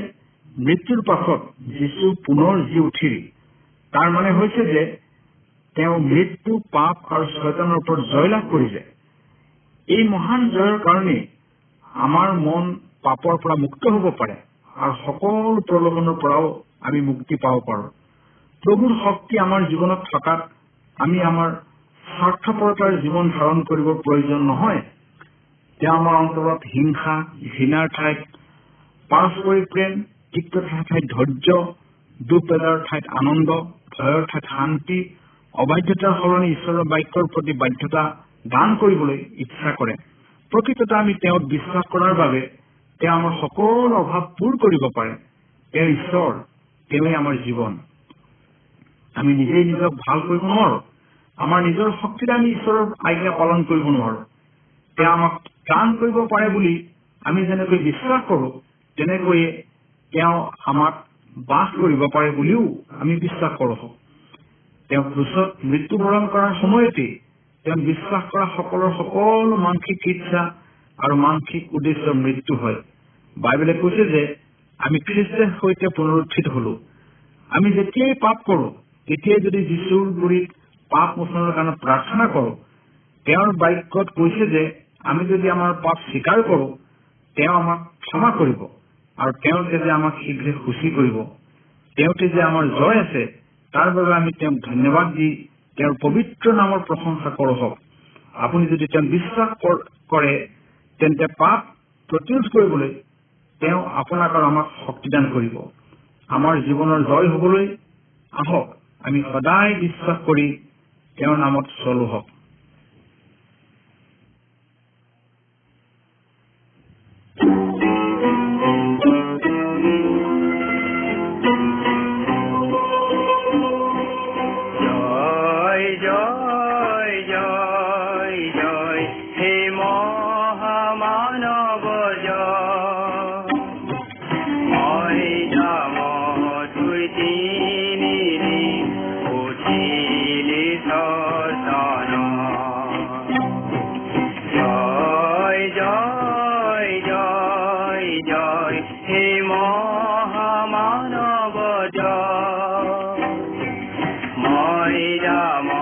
মৃত্যুৰ 0.58 1.02
পাছত 1.08 1.42
যীশু 1.60 2.14
পুনৰ 2.26 2.66
জি 2.66 2.80
উঠিল। 2.80 3.16
তাৰ 3.94 4.12
মানে 4.12 4.32
হৈছে 4.32 4.66
যে 4.66 4.98
তেওঁ 5.76 6.00
মৃত্যু 6.00 6.60
পাপ 6.60 6.96
আৰু 7.10 7.26
ছয়তানৰ 7.26 7.78
ওপৰত 7.78 8.00
জয়লাভ 8.00 8.44
কৰিছে। 8.52 8.82
এই 9.88 10.04
মহান 10.08 10.50
জয়ৰ 10.50 10.80
কাৰণেই 10.80 11.28
আমাৰ 11.96 12.34
মন 12.34 12.76
পাপৰ 13.04 13.38
পৰা 13.44 13.56
মুক্ত 13.56 13.88
হ'ব 13.88 14.06
পাৰে 14.18 14.36
আৰু 14.76 14.94
সকলো 15.06 15.62
প্ৰলোভনৰ 15.68 16.16
পৰাও 16.22 16.64
আমি 16.82 17.02
মুক্তি 17.02 17.36
পাব 17.36 17.60
পাৰো। 17.60 17.97
প্ৰভুৰ 18.64 18.94
শক্তি 19.04 19.38
আমাৰ 19.38 19.62
জীৱনত 19.72 20.02
থকাত 20.14 20.40
আমি 20.98 21.20
আমাৰ 21.22 21.50
স্বাৰ্থপৰতাৰ 22.04 22.96
জীৱন 23.04 23.26
ধাৰণ 23.30 23.60
কৰিবৰ 23.64 23.98
প্ৰয়োজন 24.06 24.42
নহয়। 24.48 24.82
তেওঁ 25.80 25.96
আমাৰ 25.96 26.16
অন্তৰত 26.16 26.62
হিংসা 26.74 27.16
ঘৃণাৰ 27.54 27.88
ঠাইত 27.88 28.20
পাৰস্পৰিক 29.10 29.66
প্ৰেম 29.74 29.94
তিক্ততাৰ 30.34 30.84
ঠাইত 30.90 31.06
ধৈৰ্য 31.14 31.58
দুখ 32.20 32.42
বেদাৰ 32.50 32.78
ঠাইত 32.90 33.06
আনন্দ 33.22 33.50
ভয়ৰ 33.96 34.24
ঠাইত 34.32 34.46
শান্তি 34.56 35.00
অবাধ্যতাৰ 35.56 36.14
সলনি 36.22 36.48
ঈশ্বৰৰ 36.52 36.88
বাক্যৰ 36.94 37.26
প্ৰতি 37.34 37.54
বাধ্যতা 37.64 38.04
দান 38.46 38.70
কৰিবলৈ 38.82 39.20
ইচ্ছা 39.44 39.70
কৰে। 39.80 39.96
প্ৰকৃততে 40.52 40.96
আমি 40.96 41.14
তেওঁক 41.24 41.44
বিশ্বাস 41.54 41.86
কৰাৰ 41.94 42.14
বাবে 42.14 42.42
তেওঁ 43.02 43.14
আমাৰ 43.14 43.34
সকলো 43.42 43.96
অভাৱ 44.02 44.24
পূৰ 44.38 44.54
কৰিব 44.64 44.84
পাৰে। 44.98 45.14
তেওঁ 45.74 45.88
ঈশ্বৰ 45.98 46.32
তেওঁৱেই 46.90 47.16
আমাৰ 47.16 47.36
জীৱন। 47.46 47.74
আমি 49.18 49.32
নিজেই 49.34 49.66
নিজক 49.66 49.94
ভাল 50.08 50.20
কৰিব 50.28 50.44
নোৱাৰো। 50.44 50.78
আমাৰ 51.38 51.60
নিজৰ 51.64 51.90
শক্তিৰে 52.02 52.34
আমি 52.34 52.50
ঈশ্বৰৰ 52.52 52.86
আজ্ঞা 53.10 53.32
পালন 53.32 53.60
কৰিব 53.64 53.88
নোৱাৰো। 53.96 54.20
তেওঁ 54.98 55.12
আমাক 55.12 55.34
ত্ৰাণ 55.66 55.88
কৰিব 56.00 56.18
পাৰে 56.34 56.48
বুলি 56.50 56.74
আমি 57.22 57.40
যেনেকৈ 57.46 57.78
বিশ্বাস 57.90 58.22
কৰো 58.28 58.48
তেনেকৈয়ে 58.98 59.48
তেওঁ 60.12 60.36
আমাক 60.66 60.94
বাস 61.48 61.70
কৰিব 61.82 62.02
পাৰে 62.14 62.30
বুলিও 62.32 62.64
আমি 63.00 63.14
বিশ্বাস 63.16 63.52
কৰো। 63.58 63.76
তেওঁ 64.90 65.04
ক্ৰুচত 65.14 65.50
মৃত্যুবৰণ 65.64 66.24
কৰাৰ 66.28 66.54
সময়তেই 66.62 67.12
তেওঁ 67.66 67.78
বিশ্বাস 67.86 68.24
কৰা 68.32 68.46
সকলৰ 68.58 68.92
সকলো 68.98 69.56
মানসিক 69.58 70.08
ইচ্ছা 70.08 70.42
আৰু 71.00 71.16
মানসিক 71.16 71.64
উদ্দেশ্যৰ 71.74 72.16
মৃত্যু 72.26 72.54
হয়। 72.56 72.78
বাইবেলে 73.38 73.74
কৈছে 73.74 74.04
যে 74.06 74.22
আমি 74.80 74.98
খ্ৰীষ্টৰ 75.00 75.50
সৈতে 75.62 75.88
পুনৰুত্থিত 75.98 76.48
হলো। 76.48 76.74
আমি 77.50 77.70
যেতিয়াই 77.72 78.14
পাপ 78.14 78.38
কৰো 78.46 78.68
তেতিয়াই 79.08 79.42
যদি 79.42 79.60
যীশুৰ 79.66 80.08
গুৰিত 80.14 80.50
পাপ 80.92 81.18
মোচনৰ 81.18 81.52
কাৰণে 81.52 81.74
প্ৰাৰ্থনা 81.84 82.28
কৰো 82.28 82.52
তেওঁৰ 83.26 83.50
বাক্যত 83.56 84.08
কৈছে 84.16 84.48
যে 84.48 84.64
আমি 85.04 85.26
যদি 85.26 85.50
আমাৰ 85.50 85.74
পাপ 85.74 85.98
স্বীকাৰ 86.12 86.44
কৰো 86.44 86.68
তেওঁ 87.38 87.56
আমাক 87.56 87.80
ক্ষমা 88.02 88.32
কৰিব 88.32 88.62
আৰু 89.18 89.32
তেওঁলোকে 89.44 89.78
যে 89.78 89.92
আমাক 89.92 90.14
শীঘ্ৰে 90.24 90.54
সুচী 90.66 90.90
কৰিব 90.92 91.18
তেওঁতে 91.98 92.30
যে 92.30 92.42
আমাৰ 92.42 92.66
জয় 92.70 93.00
আছে 93.02 93.24
তাৰ 93.74 93.92
বাবে 93.92 94.14
আমি 94.14 94.32
তেওঁক 94.32 94.58
ধন্যবাদ 94.66 95.08
দি 95.14 95.30
তেওঁৰ 95.78 95.96
পবিত্ৰ 96.02 96.54
নামৰ 96.54 96.80
প্ৰশংসা 96.80 97.30
কৰো 97.30 97.54
হওক। 97.54 97.76
আপুনি 98.34 98.68
যদি 98.68 98.86
তেওঁক 98.88 99.06
বিশ্বাস 99.06 99.50
কৰে 100.10 100.34
তেন্তে 101.00 101.28
পাপ 101.38 101.60
প্ৰতিৰোধ 102.10 102.46
কৰিবলৈ 102.54 102.94
তেওঁ 103.62 103.82
আপোনাক 103.94 104.36
আৰু 104.36 104.46
আমাক 104.46 104.68
শক্তিদান 104.86 105.30
কৰিব। 105.34 105.56
আমাৰ 106.30 106.62
জীৱনৰ 106.62 107.04
জয় 107.04 107.30
হবলৈ 107.30 107.66
আহক। 108.34 108.77
আমি 109.02 109.20
সদায় 109.34 109.74
বিশ্বাস 109.80 110.18
কৰি 110.26 110.48
তেওঁৰ 111.18 111.38
নামত 111.38 111.66
চলো 111.84 112.06
হওক। 112.06 112.26
श्रीराम 155.18 155.77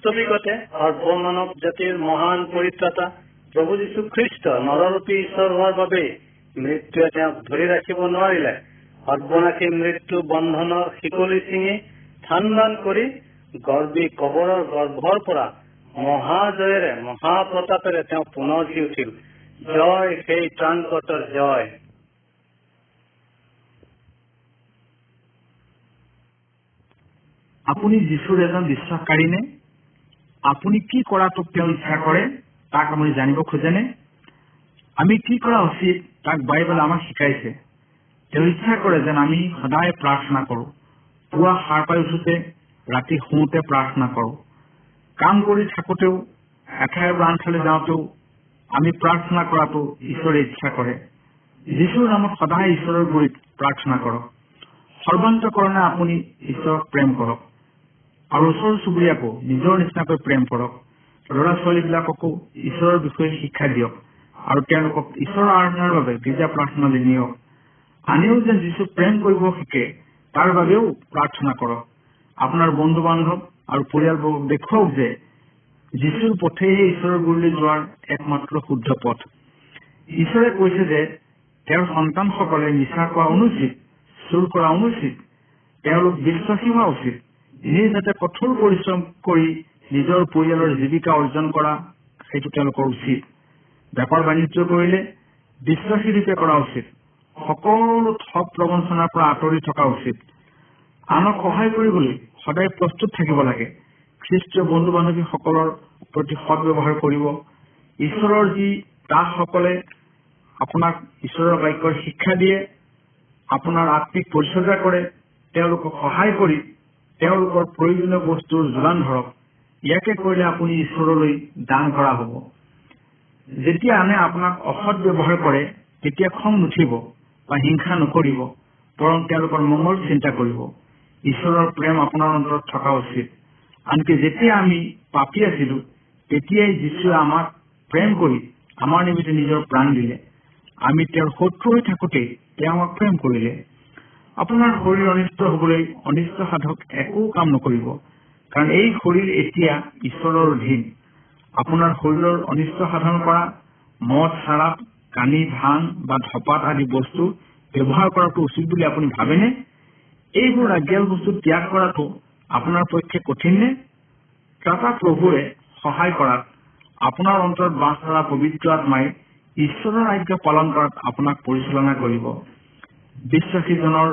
বাস্তবিকতে 0.00 0.52
সৰ্বমানৱ 0.72 1.48
জাতিৰ 1.62 1.96
মহান 2.00 2.44
পৰিত্ৰাতা 2.52 3.06
প্ৰভু 3.54 3.72
যীশু 3.76 4.00
খ্ৰীষ্ট 4.14 4.44
নৰৰূপী 4.68 5.14
ঈশ্বৰ 5.24 5.50
হোৱাৰ 5.50 5.72
বাবে 5.72 6.00
মৃত্যুৱে 6.56 7.08
তেওঁক 7.10 7.34
ধৰি 7.48 7.66
ৰাখিব 7.66 7.98
নোৱাৰিলে। 8.14 8.52
সৰ্বনাশী 9.06 9.68
মৃত্যু 9.74 10.22
বন্ধনৰ 10.22 10.86
শিকলি 11.00 11.40
ছিঙি 11.40 11.74
স্থান 12.16 12.48
দান 12.56 12.78
কৰি 12.84 13.04
গৰ্বী 13.60 14.06
কবৰৰ 14.16 14.64
গৰ্ভৰ 14.72 15.18
পৰা 15.26 15.46
মহাজয়েৰে 15.94 16.90
মহাপ্ৰতাপেৰে 17.02 18.02
তেওঁ 18.02 18.24
পুনৰ 18.34 18.64
জি 18.72 18.80
উঠিল। 18.80 19.10
জয় 19.60 20.10
সেই 20.26 20.44
ত্ৰাণকৰ্তৰ 20.48 21.22
জয়। 21.36 21.66
আপুনি 27.66 27.96
যীশুৰ 28.10 28.38
এজন 28.42 28.64
বিশ্বাসকাৰী 28.64 29.26
নে? 29.30 29.59
আপুনি 30.42 30.80
কি 30.80 31.02
কৰাটোক 31.02 31.46
তেওঁ 31.54 31.68
ইচ্ছা 31.68 31.96
কৰে? 31.96 32.28
তাক 32.70 32.92
আপুনি 32.92 33.14
জানিব 33.14 33.42
খোজেনে? 33.42 33.92
আমি 34.96 35.18
কি 35.18 35.38
কৰা 35.38 35.60
উচিত? 35.60 36.02
তাক 36.24 36.40
বাইবেলে 36.40 36.80
আমাক 36.80 37.00
শিকাইছে। 37.00 37.54
তেওঁ 38.32 38.46
ইচ্ছা 38.46 38.76
কৰে 38.76 39.00
যেন 39.00 39.16
আমি 39.16 39.54
সদায় 39.62 39.92
প্ৰাৰ্থনা 39.92 40.44
কৰো। 40.44 40.64
পুৱা 41.32 41.62
সাৰ 41.68 41.82
পাই 41.88 41.98
উঠোতে 41.98 42.52
ৰাতি 42.94 43.18
শুওঁতে 43.18 43.60
প্ৰাৰ্থনা 43.60 44.06
কৰো। 44.06 44.30
কাম 45.16 45.42
কৰি 45.42 45.66
থাকোতেও 45.66 46.26
এঠাইৰ 46.68 47.14
পৰা 47.14 47.26
আনঠাইলৈ 47.26 47.60
যাওঁতেও 47.60 48.08
আমি 48.70 48.92
প্ৰাৰ্থনা 48.92 49.44
কৰাটো 49.44 49.96
ঈশ্বৰে 50.00 50.40
ইচ্ছা 50.40 50.70
কৰে। 50.70 50.94
যীশুৰ 51.66 52.08
নামত 52.08 52.30
সদায় 52.38 52.72
ঈশ্বৰৰ 52.72 53.04
গুৰিত 53.04 53.32
প্ৰাৰ্থনা 53.32 53.96
কৰক। 53.96 54.22
সৰ্বান্তকৰণে 55.00 55.80
আপুনি 55.80 56.22
ঈশ্বৰক 56.40 56.86
প্ৰেম 56.92 57.14
কৰক। 57.14 57.49
আৰু 58.30 58.44
ওচৰ 58.48 58.74
চুবুৰীয়াকো 58.82 59.28
নিজৰ 59.42 59.78
নিচিনাকৈ 59.78 60.18
প্ৰেম 60.26 60.42
কৰক। 60.50 60.72
ল'ৰা 61.30 61.52
ছোৱালীবিলাককো 61.60 62.28
ঈশ্বৰৰ 62.68 62.98
বিষয়ে 63.06 63.30
শিক্ষা 63.40 63.66
দিয়ক 63.68 63.94
আৰু 64.36 64.60
তেওঁলোকক 64.70 65.06
ঈশ্বৰৰ 65.24 65.48
আৰাধনাৰ 65.54 65.94
বাবে 65.96 66.12
গীৰ্জা 66.24 66.46
প্ৰাৰ্থনালৈ 66.54 67.02
নিয়ক 67.06 67.30
আনেও 68.04 68.36
যেন 68.46 68.60
যীচুক 68.64 68.88
প্ৰেম 68.98 69.16
কৰিব 69.24 69.42
শিকে 69.56 69.82
তাৰ 70.34 70.52
বাবেও 70.58 70.84
প্ৰাৰ্থনা 71.14 71.52
কৰক। 71.60 71.80
আপোনাৰ 72.38 72.70
বন্ধু 72.80 73.02
বান্ধৱ 73.02 73.38
আৰু 73.72 73.82
পৰিয়ালবোৰক 73.92 74.42
দেখুৱাওক 74.52 74.88
যে 74.98 75.08
যীশুৰ 75.92 76.36
পথেহে 76.42 76.84
ঈশ্বৰৰ 76.92 77.18
গুৰিলৈ 77.26 77.50
যোৱাৰ 77.56 77.80
একমাত্ৰ 78.14 78.62
শুদ্ধ 78.68 78.88
পথ। 79.04 79.18
ঈশ্বৰে 80.18 80.50
কৈছে 80.58 80.84
যে 80.92 81.00
তেওঁৰ 81.66 81.86
সন্তানসকলে 81.94 82.70
নিচা 82.72 83.08
কৰা 83.14 83.26
অনুচিত 83.34 83.72
চুৰ 84.18 84.44
কৰা 84.54 84.68
অনুচিত 84.76 85.14
তেওঁলোক 85.84 86.14
বিশ্বাসী 86.28 86.70
হোৱা 86.70 86.86
উচিত। 86.94 87.16
নিজ 87.60 87.88
যাতে 87.92 88.12
কঠোৰ 88.20 88.52
পৰিশ্ৰম 88.60 89.00
কৰি 89.22 89.48
নিজৰ 89.92 90.22
পৰিয়ালৰ 90.34 90.70
জীৱিকা 90.76 91.10
অৰ্জন 91.12 91.50
কৰা 91.50 91.72
সেইটো 92.30 92.48
তেওঁলোকৰ 92.50 92.86
উচিত। 92.86 93.20
বেপাৰ 93.92 94.22
বাণিজ্য 94.22 94.64
কৰিলে 94.64 95.00
বিশ্বাসী 95.60 96.10
ৰূপে 96.12 96.34
কৰা 96.34 96.54
উচিত। 96.56 96.84
সকলো 97.36 98.14
ঠগ 98.22 98.46
প্ৰবঞ্চনাৰ 98.56 99.12
পৰা 99.14 99.26
আঁতৰি 99.26 99.60
থকা 99.60 99.84
উচিত। 99.84 100.16
আনক 101.08 101.36
সহায় 101.42 101.70
কৰিবলৈ 101.70 102.14
সদায় 102.44 102.70
প্ৰস্তুত 102.78 103.10
থাকিব 103.18 103.42
লাগে। 103.42 103.66
খ্ৰীষ্টীয় 104.22 104.64
বন্ধু 104.64 104.90
বান্ধৱীসকলৰ 104.92 105.68
প্ৰতি 106.12 106.34
সদব্যৱহাৰ 106.46 106.94
কৰিব। 107.00 107.24
ঈশ্বৰৰ 107.98 108.46
যি 108.56 108.68
দাসসকলে 109.08 109.74
আপোনাক 110.56 110.94
ঈশ্বৰৰ 111.22 111.56
বাক্যৰ 111.62 111.94
শিক্ষা 112.04 112.34
দিয়ে 112.34 112.58
আপোনাৰ 113.48 113.86
আত্মিক 113.88 114.26
পৰিচৰ্যা 114.32 114.76
কৰে 114.84 115.00
তেওঁলোকক 115.54 115.92
সহায় 116.02 116.32
কৰি 116.32 116.58
তেওঁলোকৰ 117.20 117.64
প্ৰয়োজনীয় 117.76 118.20
বস্তুৰ 118.26 118.62
যোগান 118.72 119.02
ধৰক 119.02 119.26
ইয়াকে 119.82 120.12
কৰিলে 120.14 120.44
আপুনি 120.44 120.72
ঈশ্বৰলৈ 120.82 121.32
দান 121.64 121.90
কৰা 121.90 122.12
হ'ব। 122.12 122.32
যেতিয়া 123.48 123.94
আনে 124.00 124.14
আপোনাক 124.16 124.54
অসৎ 124.64 124.96
ব্যৱহাৰ 124.96 125.36
কৰে 125.36 125.62
তেতিয়া 126.02 126.28
খং 126.28 126.52
নুঠিব 126.60 126.90
বা 127.48 127.56
হিংসা 127.56 127.94
নকৰিব 127.96 128.40
বৰং 128.98 129.18
তেওঁলোকৰ 129.28 129.60
মংগল 129.60 129.96
চিন্তা 130.08 130.30
কৰিব। 130.30 130.60
ঈশ্বৰৰ 131.24 131.70
প্ৰেম 131.70 131.96
আপোনাৰ 132.00 132.28
অন্তৰত 132.28 132.62
থকা 132.72 132.90
উচিত। 132.92 133.26
আনকি 133.86 134.14
যেতিয়া 134.16 134.54
আমি 134.56 134.78
পাপী 135.12 135.40
আছিলো 135.44 135.76
তেতিয়াই 136.30 136.74
যীশুৱে 136.74 137.14
আমাক 137.14 137.46
প্ৰেম 137.90 138.10
কৰি 138.14 138.38
আমাৰ 138.76 139.04
নিমিত্তে 139.04 139.32
নিজৰ 139.32 139.60
প্ৰাণ 139.64 139.94
দিলে। 139.94 140.16
আমি 140.80 141.02
তেওঁৰ 141.04 141.30
শত্ৰু 141.30 141.72
হৈ 141.72 141.80
থাকোতেই 141.80 142.28
তেওঁ 142.56 142.72
আমাক 142.72 142.90
প্ৰেম 142.98 143.16
কৰিলে। 143.16 143.52
আপোনাৰ 144.40 144.72
শৰীৰ 144.84 145.08
অনিষ্ট 145.08 145.42
হবলৈ 145.42 145.82
অনিষ্ট 146.04 146.38
সাধক 146.50 146.78
একো 146.92 147.22
কাম 147.28 147.48
নকৰিব। 147.48 147.86
কাৰণ 148.52 148.70
এই 148.70 148.88
শৰীৰ 148.92 149.28
এতিয়া 149.42 149.72
ঈশ্বৰৰ 150.02 150.46
অধীন। 150.52 150.80
আপোনাৰ 151.54 151.90
শৰীৰৰ 152.02 152.36
অনিষ্ট 152.44 152.78
সাধন 152.92 153.16
কৰা 153.20 153.42
মদ 154.00 154.30
চাৰাপ 154.46 154.74
কানি 155.12 155.42
ভাং 155.52 155.78
বা 156.06 156.16
ধপাত 156.18 156.60
আদি 156.64 156.84
বস্তু 156.84 157.22
ব্যৱহাৰ 157.74 158.08
কৰাটো 158.10 158.40
উচিত 158.42 158.64
বুলি 158.70 158.84
আপুনি 158.84 159.06
ভাবেনে? 159.18 159.48
এইবোৰ 160.34 160.66
ৰাগিয়াল 160.70 161.04
বস্তু 161.06 161.30
ত্যাগ 161.32 161.64
কৰাটো 161.72 162.04
আপোনাৰ 162.50 162.84
পক্ষে 162.92 163.18
কঠিন 163.24 163.54
নে? 163.60 163.68
ত্ৰাতা 164.62 164.90
প্ৰভুৱে 165.00 165.42
সহায় 165.82 166.12
কৰাত 166.12 166.42
আপোনাৰ 167.00 167.36
অন্তৰত 167.40 167.72
বাস 167.84 167.96
কৰা 168.06 168.22
পবিত্ৰ 168.30 168.70
আত্মাই 168.70 169.04
ঈশ্বৰৰ 169.56 170.06
আজ্ঞা 170.06 170.36
পালন 170.44 170.66
কৰাত 170.72 170.92
আপোনাক 171.04 171.36
পৰিচালনা 171.44 171.94
কৰিব। 171.94 172.24
বিশ্বাসীজনৰ 173.16 174.10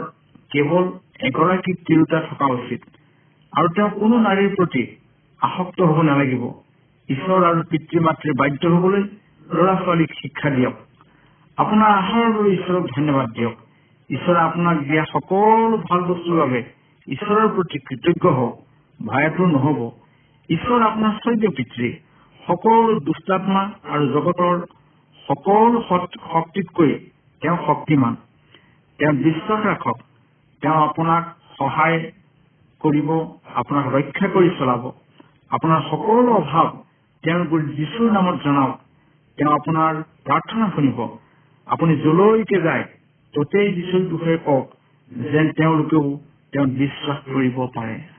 কেৱল 0.52 0.86
এগৰাকী 1.20 1.74
তিৰোতা 1.74 2.20
থকা 2.20 2.48
উচিত। 2.54 2.82
আৰু 3.54 3.68
তেওঁ 3.76 3.90
কোনো 3.90 4.20
নাৰীৰ 4.20 4.56
প্ৰতি 4.56 4.84
আসক্ত 5.42 5.82
হ'ব 5.82 6.02
নালাগিব। 6.02 6.44
ঈশ্বৰ 7.10 7.46
আৰু 7.46 7.64
পিতৃ 7.70 8.00
মাতৃৰ 8.00 8.34
বাধ্য 8.34 8.68
হবলৈ 8.68 9.04
ল'ৰা 9.54 9.76
ছোৱালীক 9.76 10.14
শিক্ষা 10.14 10.50
দিয়ক। 10.50 10.76
আপোনাৰ 11.58 11.92
আহাৰৰ 11.92 12.32
বাবে 12.32 12.52
ঈশ্বৰক 12.54 12.88
ধন্যবাদ 12.96 13.30
দিয়ক। 13.32 13.56
ঈশ্বৰে 14.10 14.40
আপোনাক 14.40 14.78
দিয়া 14.78 15.04
সকলো 15.06 15.78
ভাল 15.90 16.02
বস্তুৰ 16.02 16.40
বাবে 16.40 16.64
ঈশ্বৰৰ 17.08 17.48
প্ৰতি 17.48 17.78
কৃতজ্ঞ 17.80 18.30
হওক 18.30 18.56
ভয়াতুৰ 19.00 19.48
নহব। 19.48 19.80
ঈশ্বৰ 20.50 20.82
আপোনাৰ 20.82 21.14
সৈন্য 21.24 21.52
পিতৃ। 21.52 21.92
সকলো 22.48 23.00
দুষ্টাত্মা 23.00 23.62
আৰু 23.90 24.08
জগতৰ 24.08 24.66
সকলো 25.28 25.82
শক্তিতকৈ 26.34 26.92
তেওঁ 27.42 27.58
শক্তিমান। 27.66 28.16
তেওঁ 29.00 29.14
বিশ্বাস 29.14 29.66
ৰাখক। 29.66 30.07
তেওঁ 30.62 30.78
আপোনাক 30.88 31.24
সহায় 31.58 32.00
কৰিব 32.82 33.10
আপোনাক 33.54 33.86
ৰক্ষা 33.96 34.28
কৰি 34.28 34.50
চলাব। 34.60 34.84
আপোনাৰ 35.52 35.82
সকলো 35.92 36.32
অভাৱ 36.34 36.68
তেওঁৰ 37.24 37.44
গুৰিত 37.48 37.70
যীশুৰ 37.78 38.12
নামত 38.12 38.38
জনাওক। 38.44 38.76
তেওঁ 39.38 39.52
আপোনাৰ 39.54 39.94
প্ৰাৰ্থনা 40.26 40.66
শুনিব। 40.76 41.00
আপুনি 41.68 41.94
যলৈকে 41.98 42.62
যায় 42.62 42.84
ততেই 43.34 43.68
যীশুৰ 43.74 44.04
বিষয়ে 44.14 44.38
কওক 44.38 44.66
যেন 45.32 45.52
তেওঁলোকেও 45.52 46.06
তেওঁক 46.52 46.70
বিশ্বাস 46.84 47.18
কৰিব 47.26 47.58
পাৰে। 47.76 48.17